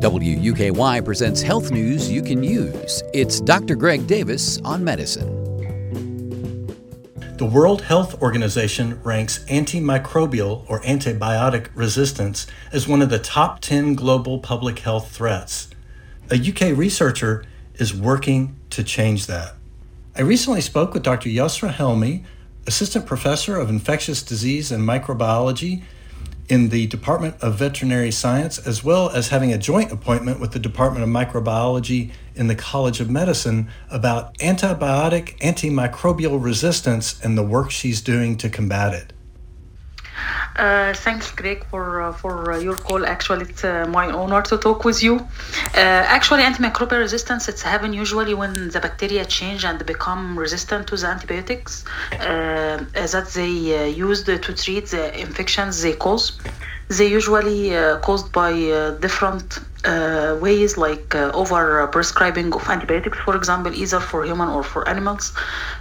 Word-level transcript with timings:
WUKY 0.00 1.04
presents 1.04 1.42
health 1.42 1.70
news 1.70 2.10
you 2.10 2.22
can 2.22 2.42
use. 2.42 3.02
It's 3.12 3.38
Dr. 3.38 3.76
Greg 3.76 4.06
Davis 4.06 4.58
on 4.62 4.82
medicine. 4.82 5.28
The 7.36 7.44
World 7.44 7.82
Health 7.82 8.20
Organization 8.22 8.98
ranks 9.02 9.44
antimicrobial 9.44 10.64
or 10.70 10.80
antibiotic 10.80 11.68
resistance 11.74 12.46
as 12.72 12.88
one 12.88 13.02
of 13.02 13.10
the 13.10 13.18
top 13.18 13.60
10 13.60 13.94
global 13.94 14.38
public 14.38 14.78
health 14.78 15.10
threats. 15.14 15.68
A 16.30 16.36
UK 16.36 16.76
researcher 16.76 17.44
is 17.74 17.94
working 17.94 18.56
to 18.70 18.82
change 18.82 19.26
that. 19.26 19.54
I 20.16 20.22
recently 20.22 20.62
spoke 20.62 20.94
with 20.94 21.02
Dr. 21.02 21.28
Yosra 21.28 21.72
Helmy, 21.72 22.24
assistant 22.66 23.04
professor 23.04 23.56
of 23.56 23.68
infectious 23.68 24.22
disease 24.22 24.72
and 24.72 24.82
microbiology 24.82 25.82
in 26.50 26.70
the 26.70 26.86
Department 26.88 27.36
of 27.40 27.54
Veterinary 27.54 28.10
Science, 28.10 28.58
as 28.58 28.82
well 28.82 29.08
as 29.10 29.28
having 29.28 29.52
a 29.52 29.58
joint 29.58 29.92
appointment 29.92 30.40
with 30.40 30.50
the 30.50 30.58
Department 30.58 31.04
of 31.04 31.08
Microbiology 31.08 32.10
in 32.34 32.48
the 32.48 32.56
College 32.56 33.00
of 33.00 33.08
Medicine 33.08 33.68
about 33.88 34.36
antibiotic 34.38 35.38
antimicrobial 35.38 36.42
resistance 36.42 37.20
and 37.22 37.38
the 37.38 37.44
work 37.44 37.70
she's 37.70 38.00
doing 38.00 38.36
to 38.36 38.50
combat 38.50 38.92
it. 38.92 39.12
Uh, 40.56 40.92
thanks, 40.94 41.30
Greg, 41.30 41.64
for 41.70 42.02
uh, 42.02 42.12
for 42.12 42.52
uh, 42.52 42.58
your 42.58 42.76
call. 42.76 43.06
Actually, 43.06 43.46
it's 43.46 43.64
uh, 43.64 43.86
my 43.88 44.10
honor 44.10 44.42
to 44.42 44.58
talk 44.58 44.84
with 44.84 45.02
you. 45.02 45.16
Uh, 45.74 46.16
actually, 46.16 46.42
antimicrobial 46.42 46.98
resistance 46.98 47.48
it's 47.48 47.62
happen 47.62 47.92
usually 47.92 48.34
when 48.34 48.68
the 48.68 48.80
bacteria 48.80 49.24
change 49.24 49.64
and 49.64 49.84
become 49.86 50.38
resistant 50.38 50.86
to 50.88 50.96
the 50.96 51.06
antibiotics 51.06 51.84
uh, 52.20 52.78
that 53.14 53.30
they 53.34 53.88
used 53.90 54.26
to 54.26 54.38
treat 54.38 54.86
the 54.90 55.04
infections 55.18 55.82
they 55.82 55.94
cause. 55.94 56.38
They 56.88 57.06
usually 57.06 57.70
caused 58.02 58.32
by 58.32 58.52
different 59.00 59.60
uh, 59.84 60.36
ways 60.40 60.76
like 60.76 61.14
uh, 61.14 61.30
over 61.32 61.86
prescribing 61.88 62.52
of 62.52 62.68
antibiotics, 62.68 63.18
for 63.18 63.34
example, 63.36 63.72
either 63.74 64.00
for 64.00 64.24
human 64.24 64.48
or 64.48 64.62
for 64.62 64.88
animals. 64.88 65.32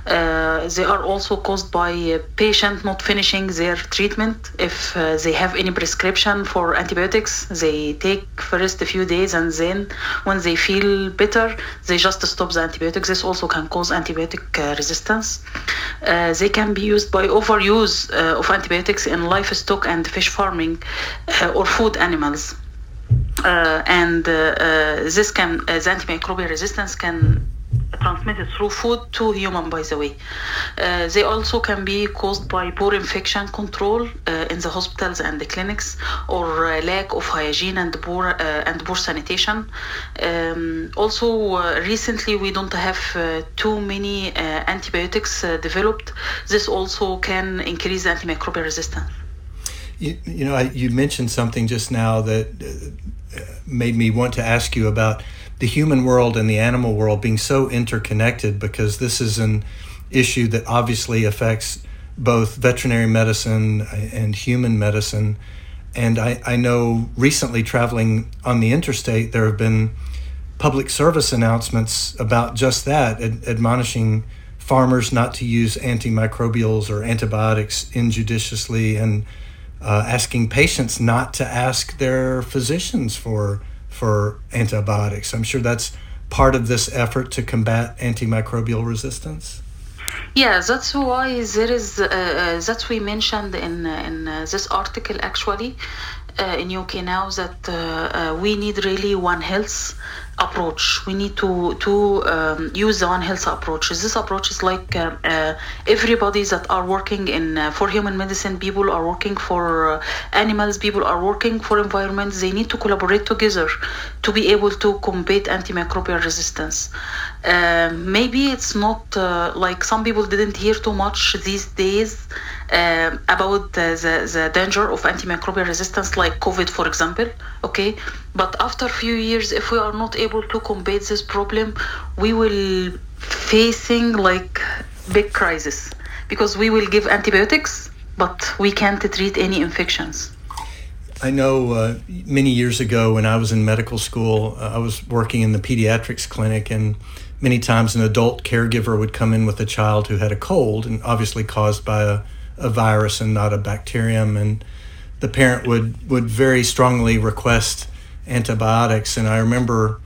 Uh, 0.08 0.68
they 0.76 0.84
are 0.84 1.04
also 1.04 1.36
caused 1.36 1.72
by 1.72 2.20
patient 2.38 2.86
not 2.86 3.02
finishing 3.02 3.48
their 3.48 3.76
treatment. 3.76 4.52
If 4.58 4.96
uh, 4.96 5.18
they 5.18 5.34
have 5.34 5.56
any 5.56 5.72
prescription 5.72 6.46
for 6.46 6.76
antibiotics, 6.76 7.48
they 7.48 7.94
take 7.94 8.26
first 8.40 8.82
a 8.82 8.86
few 8.86 9.06
days 9.06 9.34
and 9.34 9.52
then 9.52 9.88
when 10.24 10.40
they 10.42 10.56
feel 10.56 11.10
better, 11.10 11.56
they 11.88 11.98
just 11.98 12.26
stop 12.26 12.54
the 12.54 12.62
antibiotics. 12.62 13.10
This 13.10 13.24
also 13.24 13.48
can 13.48 13.68
cause 13.68 13.92
antibiotic 13.92 14.44
uh, 14.58 14.76
resistance. 14.76 15.44
Uh, 16.06 16.34
they 16.34 16.50
can 16.50 16.74
be 16.74 16.82
used 16.82 17.12
by 17.12 17.28
overuse 17.28 18.10
of 18.12 18.50
antibiotics 18.50 19.08
in 19.08 19.26
livestock 19.26 19.88
and 19.88 20.08
fish 20.08 20.30
farming 20.30 20.82
or 21.56 21.66
food 21.66 21.98
animals. 21.98 22.56
Uh, 23.44 23.82
and 23.86 24.28
uh, 24.28 24.32
uh, 24.32 24.96
this 25.04 25.32
can 25.32 25.58
the 25.66 25.90
antimicrobial 25.96 26.50
resistance 26.50 26.96
can 26.96 27.46
transmitted 28.02 28.48
through 28.56 28.70
food 28.70 29.00
to 29.12 29.32
human 29.32 29.70
by 29.70 29.82
the 29.82 29.98
way. 29.98 30.16
Uh, 30.78 31.08
they 31.08 31.24
also 31.24 31.60
can 31.60 31.86
be 31.86 32.08
caused 32.08 32.50
by 32.50 32.72
poor 32.72 32.94
infection 32.94 33.48
control 33.50 34.08
uh, 34.28 34.46
in 34.50 34.60
the 34.60 34.70
hospitals 34.70 35.20
and 35.20 35.40
the 35.40 35.46
clinics 35.46 35.98
or 36.28 36.68
uh, 36.68 36.82
lack 36.82 37.14
of 37.14 37.26
hygiene 37.26 37.78
and 37.78 37.94
poor 38.02 38.36
and 38.40 38.84
poor 38.86 38.96
sanitation. 38.96 39.70
Um, 40.22 40.92
also 40.96 41.28
recently 41.82 42.36
we 42.36 42.52
don't 42.52 42.74
have 42.74 43.00
too 43.56 43.80
many 43.82 44.36
antibiotics 44.36 45.42
developed. 45.62 46.14
This 46.48 46.68
also 46.68 47.18
can 47.18 47.60
increase 47.62 48.06
antimicrobial 48.06 48.64
resistance 48.64 49.19
you, 50.00 50.18
you 50.26 50.46
know, 50.46 50.56
I, 50.56 50.64
you 50.64 50.90
mentioned 50.90 51.30
something 51.30 51.68
just 51.68 51.92
now 51.92 52.22
that 52.22 52.48
uh, 53.36 53.40
made 53.68 53.96
me 53.96 54.10
want 54.10 54.34
to 54.36 54.44
ask 54.44 54.76
you 54.76 54.88
about 54.88 55.22
the 55.60 55.68
human 55.68 56.06
world 56.06 56.38
and 56.38 56.50
the 56.50 56.58
animal 56.58 56.96
world 56.96 57.22
being 57.22 57.38
so 57.38 57.70
interconnected 57.70 58.60
because 58.60 58.98
this 58.98 59.20
is 59.20 59.38
an 59.38 59.64
issue 60.10 60.48
that 60.48 60.66
obviously 60.66 61.26
affects 61.26 61.84
both 62.18 62.56
veterinary 62.56 63.08
medicine 63.08 63.82
and 63.92 64.36
human 64.36 64.80
medicine. 64.80 65.38
And 65.96 66.18
I, 66.18 66.42
I 66.46 66.56
know 66.56 67.10
recently 67.18 67.62
traveling 67.62 68.32
on 68.46 68.62
the 68.62 68.72
interstate, 68.72 69.32
there 69.32 69.46
have 69.46 69.58
been 69.58 69.92
public 70.58 70.90
service 70.90 71.32
announcements 71.32 72.18
about 72.20 72.56
just 72.56 72.86
that, 72.86 73.22
ad- 73.22 73.44
admonishing 73.48 74.24
farmers 74.58 75.12
not 75.12 75.34
to 75.34 75.46
use 75.46 75.76
antimicrobials 75.78 76.90
or 76.90 77.04
antibiotics 77.04 77.90
injudiciously 77.94 78.98
and 78.98 79.26
uh, 79.82 80.04
asking 80.08 80.50
patients 80.50 81.00
not 81.00 81.34
to 81.36 81.46
ask 81.46 81.98
their 81.98 82.42
physicians 82.42 83.16
for 83.16 83.62
for 83.90 84.40
antibiotics. 84.54 85.34
I'm 85.34 85.44
sure 85.44 85.62
that's 85.62 85.92
part 86.30 86.56
of 86.56 86.68
this 86.68 86.94
effort 86.94 87.32
to 87.32 87.42
combat 87.44 87.98
antimicrobial 88.00 88.86
resistance. 88.86 89.62
Yeah, 90.36 90.62
that's 90.66 90.94
why 90.94 91.44
there 91.44 91.72
is 91.72 92.00
uh, 92.00 92.06
uh, 92.06 92.62
that 92.62 92.88
we 92.90 93.00
mentioned 93.00 93.56
in 93.56 93.86
in 93.86 94.28
uh, 94.28 94.46
this 94.52 94.68
article 94.68 95.18
actually 95.22 95.76
uh, 96.40 96.56
in 96.58 96.76
UK 96.76 97.04
now 97.04 97.30
that 97.30 97.58
uh, 97.68 97.74
uh, 97.74 98.38
we 98.40 98.56
need 98.56 98.86
really 98.86 99.16
one 99.16 99.42
health 99.42 99.96
approach. 100.40 101.06
We 101.06 101.14
need 101.14 101.36
to 101.38 101.76
to 101.86 101.94
um, 102.34 102.72
use 102.74 103.00
the 103.00 103.08
One 103.08 103.22
Health 103.22 103.46
approach. 103.48 103.90
This 103.90 104.16
approach 104.16 104.52
is 104.52 104.64
like 104.64 104.96
uh, 104.96 105.16
uh, 105.24 105.54
everybody 105.88 106.44
that 106.44 106.66
are 106.70 106.86
working 106.86 107.28
in 107.28 107.58
uh, 107.58 107.72
for 107.72 107.88
human 107.90 108.16
medicine. 108.18 108.60
People 108.60 108.90
are 108.92 109.06
working 109.06 109.36
for 109.48 109.64
uh, 109.94 110.04
animals. 110.34 110.78
People 110.78 111.04
are 111.04 111.24
working 111.24 111.60
for 111.60 111.80
environment. 111.80 112.34
They 112.34 112.52
need 112.52 112.70
to 112.70 112.78
collaborate 112.78 113.26
together 113.26 113.68
to 114.24 114.32
be 114.32 114.44
able 114.52 114.72
to 114.84 115.00
combat 115.00 115.44
antimicrobial 115.46 116.24
resistance. 116.24 116.90
Um, 117.46 118.12
maybe 118.12 118.48
it's 118.48 118.76
not 118.76 119.16
uh, 119.16 119.54
like 119.56 119.84
some 119.84 120.04
people 120.04 120.26
didn't 120.26 120.58
hear 120.58 120.74
too 120.74 120.94
much 120.94 121.36
these 121.46 121.68
days 121.84 122.28
uh, 122.72 123.18
about 123.30 123.74
the, 123.74 123.98
the, 124.04 124.30
the 124.34 124.52
danger 124.54 124.92
of 124.92 125.02
antimicrobial 125.04 125.66
resistance, 125.66 126.18
like 126.18 126.40
COVID, 126.40 126.70
for 126.70 126.86
example. 126.86 127.28
Okay, 127.64 127.96
but 128.36 128.56
after 128.60 128.86
a 128.86 128.90
few 128.90 129.14
years, 129.14 129.52
if 129.52 129.72
we 129.72 129.78
are 129.78 129.94
not 129.94 130.16
able 130.16 130.29
to 130.30 130.60
combat 130.60 131.02
this 131.02 131.22
problem, 131.22 131.76
we 132.18 132.34
will 132.34 132.92
facing 133.18 134.14
like 134.14 134.62
big 135.12 135.34
crisis 135.34 135.92
because 136.28 136.58
we 136.58 136.70
will 136.70 136.88
give 136.88 137.08
antibiotics, 137.08 137.90
but 138.18 138.54
we 138.60 138.72
can't 138.72 139.02
treat 139.14 139.38
any 139.38 139.62
infections. 139.62 140.32
I 141.22 141.32
know 141.32 141.74
uh, 141.74 141.96
many 142.08 142.50
years 142.50 142.80
ago 142.80 143.14
when 143.16 143.26
I 143.26 143.36
was 143.36 143.52
in 143.52 143.66
medical 143.66 143.98
school, 143.98 144.56
uh, 144.58 144.76
I 144.76 144.78
was 144.78 145.06
working 145.08 145.42
in 145.42 145.52
the 145.52 145.60
pediatrics 145.60 146.30
clinic, 146.30 146.72
and 146.72 146.96
many 147.42 147.60
times 147.60 147.96
an 147.96 148.02
adult 148.02 148.44
caregiver 148.44 148.98
would 148.98 149.12
come 149.12 149.34
in 149.34 149.46
with 149.46 149.60
a 149.60 149.66
child 149.66 150.08
who 150.08 150.18
had 150.18 150.32
a 150.32 150.38
cold, 150.38 150.86
and 150.86 151.04
obviously 151.04 151.44
caused 151.44 151.84
by 151.84 152.04
a, 152.04 152.22
a 152.58 152.70
virus 152.70 153.20
and 153.20 153.34
not 153.34 153.52
a 153.52 153.58
bacterium. 153.58 154.38
And 154.38 154.64
the 155.20 155.28
parent 155.28 155.68
would, 155.68 156.10
would 156.10 156.26
very 156.30 156.64
strongly 156.64 157.18
request 157.18 157.90
antibiotics. 158.26 159.18
And 159.18 159.28
I 159.28 159.40
remember 159.40 160.00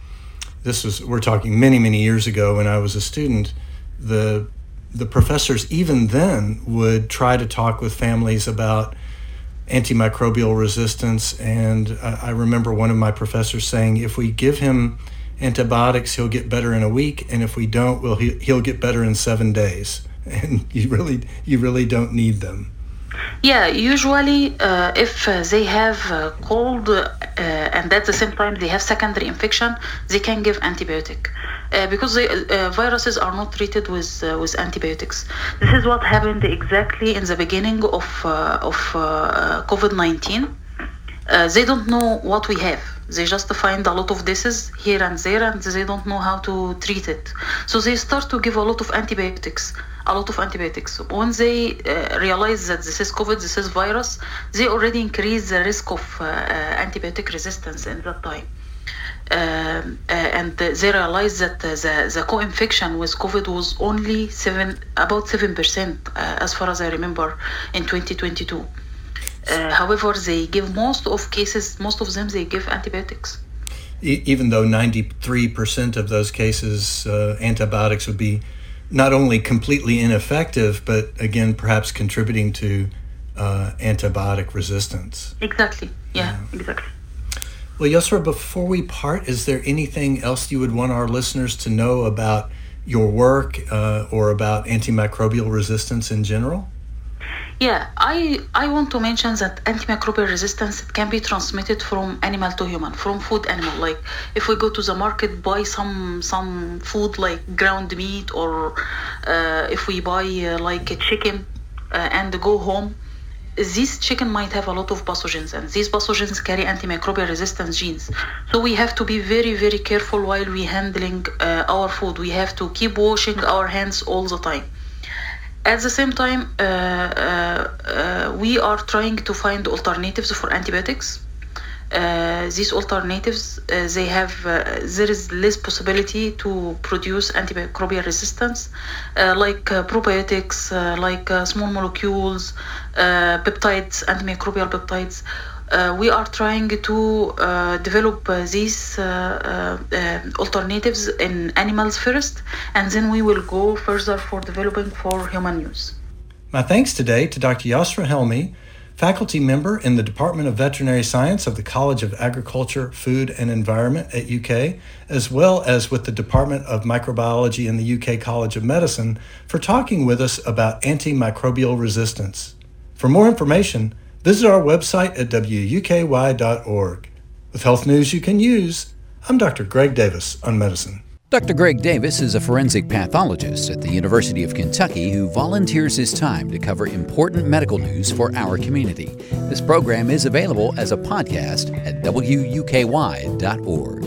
this 0.63 0.83
was, 0.83 1.03
we're 1.03 1.19
talking 1.19 1.59
many, 1.59 1.79
many 1.79 2.01
years 2.01 2.27
ago 2.27 2.57
when 2.57 2.67
I 2.67 2.77
was 2.77 2.95
a 2.95 3.01
student, 3.01 3.53
the, 3.99 4.47
the 4.93 5.05
professors 5.05 5.71
even 5.71 6.07
then 6.07 6.61
would 6.65 7.09
try 7.09 7.37
to 7.37 7.45
talk 7.45 7.81
with 7.81 7.93
families 7.93 8.47
about 8.47 8.95
antimicrobial 9.67 10.57
resistance. 10.57 11.39
And 11.39 11.97
I, 12.01 12.19
I 12.23 12.29
remember 12.31 12.73
one 12.73 12.89
of 12.89 12.97
my 12.97 13.11
professors 13.11 13.67
saying, 13.67 13.97
if 13.97 14.17
we 14.17 14.31
give 14.31 14.59
him 14.59 14.99
antibiotics, 15.41 16.15
he'll 16.15 16.29
get 16.29 16.49
better 16.49 16.73
in 16.73 16.83
a 16.83 16.89
week, 16.89 17.31
and 17.31 17.43
if 17.43 17.55
we 17.55 17.67
don't, 17.67 18.01
well, 18.01 18.15
he, 18.15 18.37
he'll 18.39 18.61
get 18.61 18.79
better 18.79 19.03
in 19.03 19.15
seven 19.15 19.53
days. 19.53 20.01
And 20.25 20.73
you 20.73 20.87
really, 20.87 21.23
you 21.43 21.59
really 21.59 21.85
don't 21.85 22.13
need 22.13 22.35
them. 22.35 22.71
Yeah, 23.43 23.67
usually 23.67 24.55
uh, 24.59 24.93
if 24.95 25.25
they 25.51 25.63
have 25.65 25.99
uh, 26.11 26.31
cold 26.41 26.89
uh, 26.89 27.09
and 27.37 27.91
at 27.91 28.05
the 28.05 28.13
same 28.13 28.31
time 28.31 28.55
they 28.55 28.69
have 28.69 28.81
secondary 28.81 29.27
infection, 29.27 29.75
they 30.07 30.19
can 30.19 30.43
give 30.43 30.59
antibiotic 30.61 31.27
uh, 31.73 31.87
because 31.87 32.17
uh, 32.17 32.69
viruses 32.73 33.17
are 33.17 33.35
not 33.35 33.51
treated 33.51 33.87
with 33.89 34.11
with 34.41 34.53
antibiotics. 34.57 35.25
This 35.59 35.73
is 35.73 35.85
what 35.85 36.01
happened 36.03 36.43
exactly 36.43 37.15
in 37.15 37.25
the 37.25 37.35
beginning 37.35 37.83
of 37.83 38.07
of 38.69 38.77
COVID 39.71 39.93
nineteen. 40.03 40.43
they 41.55 41.65
don't 41.69 41.87
know 41.87 42.07
what 42.31 42.43
we 42.51 42.57
have 42.67 42.81
they 43.15 43.25
just 43.25 43.47
find 43.63 43.85
a 43.87 43.93
lot 43.99 44.09
of 44.11 44.17
diseases 44.25 44.71
here 44.85 45.01
and 45.07 45.17
there 45.25 45.43
and 45.49 45.61
they 45.61 45.83
don't 45.91 46.05
know 46.05 46.17
how 46.17 46.37
to 46.47 46.53
treat 46.85 47.07
it 47.07 47.25
so 47.65 47.75
they 47.79 47.95
start 47.95 48.29
to 48.29 48.37
give 48.45 48.55
a 48.55 48.61
lot 48.69 48.79
of 48.81 48.87
antibiotics 48.91 49.73
a 50.07 50.13
lot 50.13 50.27
of 50.29 50.37
antibiotics 50.39 50.99
when 51.09 51.31
they 51.31 51.57
uh, 51.81 52.19
realize 52.19 52.67
that 52.67 52.81
this 52.87 52.99
is 52.99 53.11
covid 53.11 53.41
this 53.41 53.57
is 53.57 53.67
virus 53.67 54.19
they 54.53 54.67
already 54.67 54.99
increase 55.01 55.49
the 55.49 55.59
risk 55.59 55.91
of 55.91 56.03
uh, 56.19 56.25
uh 56.25 56.85
antibiotic 56.85 57.31
resistance 57.37 57.87
in 57.87 58.01
that 58.01 58.21
time 58.23 58.47
um, 59.31 59.97
uh, 60.09 60.13
and 60.13 60.57
they 60.57 60.91
realized 60.91 61.39
that 61.39 61.59
the, 61.59 62.11
the 62.13 62.23
co-infection 62.27 62.99
with 62.99 63.17
COVID 63.17 63.47
was 63.47 63.75
only 63.79 64.29
seven, 64.29 64.77
about 64.97 65.27
seven 65.27 65.55
percent, 65.55 65.97
uh, 66.15 66.37
as 66.41 66.53
far 66.53 66.69
as 66.69 66.81
I 66.81 66.89
remember, 66.89 67.37
in 67.73 67.83
2022. 67.83 68.59
Uh, 69.49 69.71
however, 69.71 70.13
they 70.13 70.45
give 70.47 70.75
most 70.75 71.07
of 71.07 71.31
cases, 71.31 71.79
most 71.79 72.01
of 72.01 72.13
them, 72.13 72.27
they 72.29 72.45
give 72.45 72.67
antibiotics. 72.67 73.39
even 74.01 74.49
though 74.49 74.65
93% 74.65 75.95
of 75.95 76.09
those 76.09 76.29
cases, 76.29 77.07
uh, 77.07 77.37
antibiotics 77.39 78.05
would 78.05 78.17
be 78.17 78.41
not 78.93 79.11
only 79.11 79.39
completely 79.39 79.99
ineffective, 79.99 80.83
but 80.85 81.09
again, 81.19 81.55
perhaps 81.55 81.91
contributing 81.91 82.53
to 82.53 82.87
uh, 83.35 83.71
antibiotic 83.79 84.53
resistance. 84.53 85.33
Exactly. 85.41 85.89
Yeah, 86.13 86.37
yeah. 86.53 86.59
exactly. 86.59 86.91
Well, 87.79 87.89
Yosra, 87.89 88.23
before 88.23 88.67
we 88.67 88.83
part, 88.83 89.27
is 89.27 89.47
there 89.47 89.63
anything 89.65 90.21
else 90.21 90.51
you 90.51 90.59
would 90.59 90.73
want 90.73 90.91
our 90.91 91.07
listeners 91.07 91.57
to 91.57 91.71
know 91.71 92.03
about 92.03 92.51
your 92.85 93.07
work 93.07 93.59
uh, 93.71 94.05
or 94.11 94.29
about 94.29 94.67
antimicrobial 94.67 95.51
resistance 95.51 96.11
in 96.11 96.23
general? 96.23 96.67
Yeah, 97.59 97.87
I, 97.97 98.39
I 98.53 98.67
want 98.67 98.91
to 98.91 98.99
mention 98.99 99.35
that 99.35 99.63
antimicrobial 99.65 100.27
resistance 100.27 100.81
can 100.81 101.09
be 101.09 101.19
transmitted 101.19 101.81
from 101.81 102.19
animal 102.21 102.51
to 102.53 102.65
human, 102.65 102.93
from 102.93 103.19
food 103.19 103.47
animal. 103.47 103.75
Like 103.79 103.99
if 104.35 104.47
we 104.47 104.55
go 104.55 104.69
to 104.69 104.81
the 104.81 104.95
market, 104.95 105.41
buy 105.41 105.63
some 105.63 106.21
some 106.21 106.79
food 106.81 107.17
like 107.17 107.41
ground 107.55 107.95
meat, 107.95 108.29
or 108.33 108.73
uh, 109.27 109.67
if 109.75 109.87
we 109.87 110.01
buy 110.01 110.25
uh, 110.25 110.59
like 110.59 110.91
a 110.91 110.95
chicken 110.97 111.45
uh, 111.91 112.09
and 112.19 112.29
go 112.41 112.57
home, 112.57 112.95
this 113.55 113.99
chicken 113.99 114.29
might 114.29 114.51
have 114.53 114.67
a 114.67 114.73
lot 114.73 114.89
of 114.91 115.05
pathogens 115.05 115.53
and 115.53 115.69
these 115.69 115.89
pathogens 115.89 116.43
carry 116.43 116.63
antimicrobial 116.65 117.29
resistance 117.29 117.77
genes. 117.77 118.09
So 118.51 118.59
we 118.59 118.73
have 118.75 118.93
to 118.95 119.03
be 119.05 119.19
very 119.19 119.53
very 119.55 119.79
careful 119.91 120.21
while 120.29 120.45
we 120.57 120.63
handling 120.65 121.25
uh, 121.39 121.63
our 121.75 121.89
food. 121.89 122.17
We 122.19 122.31
have 122.41 122.55
to 122.57 122.69
keep 122.71 122.97
washing 122.97 123.39
our 123.45 123.67
hands 123.67 124.01
all 124.03 124.25
the 124.27 124.39
time 124.39 124.65
at 125.65 125.81
the 125.81 125.89
same 125.89 126.11
time 126.11 126.41
uh, 126.59 126.63
uh, 126.63 127.67
uh 127.85 128.35
we 128.37 128.59
are 128.59 128.77
trying 128.77 129.17
to 129.17 129.33
find 129.33 129.67
alternatives 129.67 130.31
for 130.31 130.51
antibiotics. 130.53 131.21
Uh, 131.91 132.45
these 132.57 132.73
alternatives 132.73 133.59
uh, 133.71 133.87
they 133.93 134.07
have 134.07 134.33
uh, 134.47 134.63
there 134.97 135.11
is 135.11 135.31
less 135.31 135.55
possibility 135.55 136.31
to 136.31 136.75
produce 136.81 137.31
antimicrobial 137.33 138.03
resistance 138.03 138.69
like 139.15 139.65
probiotics 139.93 140.71
like 140.97 141.29
small 141.45 141.71
molecules 141.71 142.53
peptides 143.45 144.03
antimicrobial 144.05 144.67
peptides 144.71 145.21
we 145.97 146.09
are 146.09 146.25
trying 146.25 146.69
to 146.69 147.31
uh, 147.37 147.77
develop 147.77 148.29
uh, 148.29 148.45
these 148.45 148.99
alternatives 150.39 151.07
in 151.07 151.51
animals 151.55 151.97
first, 151.97 152.41
and 152.75 152.91
then 152.91 153.09
we 153.11 153.21
will 153.21 153.41
go 153.43 153.75
further 153.75 154.17
for 154.17 154.41
developing 154.41 154.89
for 154.89 155.27
human 155.27 155.59
use. 155.61 155.95
My 156.51 156.61
thanks 156.61 156.93
today 156.93 157.25
to 157.27 157.39
Dr. 157.39 157.67
Yosra 157.69 158.05
Helmy, 158.05 158.53
faculty 158.95 159.39
member 159.39 159.77
in 159.79 159.95
the 159.95 160.03
Department 160.03 160.47
of 160.47 160.55
Veterinary 160.55 161.03
Science 161.03 161.47
of 161.47 161.55
the 161.55 161.63
College 161.63 162.03
of 162.03 162.13
Agriculture, 162.19 162.91
Food 162.91 163.31
and 163.31 163.49
Environment 163.49 164.07
at 164.13 164.29
UK, 164.29 164.79
as 165.09 165.31
well 165.31 165.63
as 165.63 165.89
with 165.89 166.05
the 166.05 166.11
Department 166.11 166.65
of 166.65 166.83
Microbiology 166.83 167.67
in 167.67 167.77
the 167.77 167.95
UK 167.95 168.21
College 168.21 168.55
of 168.55 168.63
Medicine, 168.63 169.17
for 169.47 169.57
talking 169.57 170.05
with 170.05 170.21
us 170.21 170.45
about 170.45 170.81
antimicrobial 170.83 171.79
resistance. 171.79 172.55
For 172.93 173.09
more 173.09 173.27
information, 173.27 173.95
visit 174.23 174.49
our 174.49 174.61
website 174.61 175.19
at 175.19 175.29
wuky.org. 175.29 177.09
With 177.51 177.63
health 177.63 177.85
news 177.85 178.13
you 178.13 178.21
can 178.21 178.39
use, 178.39 178.93
I'm 179.29 179.37
Dr. 179.37 179.63
Greg 179.63 179.93
Davis 179.93 180.41
on 180.43 180.57
medicine. 180.57 181.03
Dr. 181.29 181.53
Greg 181.55 181.81
Davis 181.81 182.21
is 182.21 182.35
a 182.35 182.39
forensic 182.39 182.87
pathologist 182.87 183.71
at 183.71 183.81
the 183.81 183.89
University 183.89 184.43
of 184.43 184.53
Kentucky 184.53 185.11
who 185.11 185.31
volunteers 185.31 185.95
his 185.95 186.13
time 186.13 186.51
to 186.51 186.59
cover 186.59 186.85
important 186.85 187.47
medical 187.47 187.79
news 187.79 188.11
for 188.11 188.31
our 188.35 188.57
community. 188.57 189.05
This 189.49 189.59
program 189.59 190.11
is 190.11 190.25
available 190.25 190.75
as 190.77 190.91
a 190.91 190.97
podcast 190.97 191.75
at 191.87 192.03
wuky.org. 192.03 194.02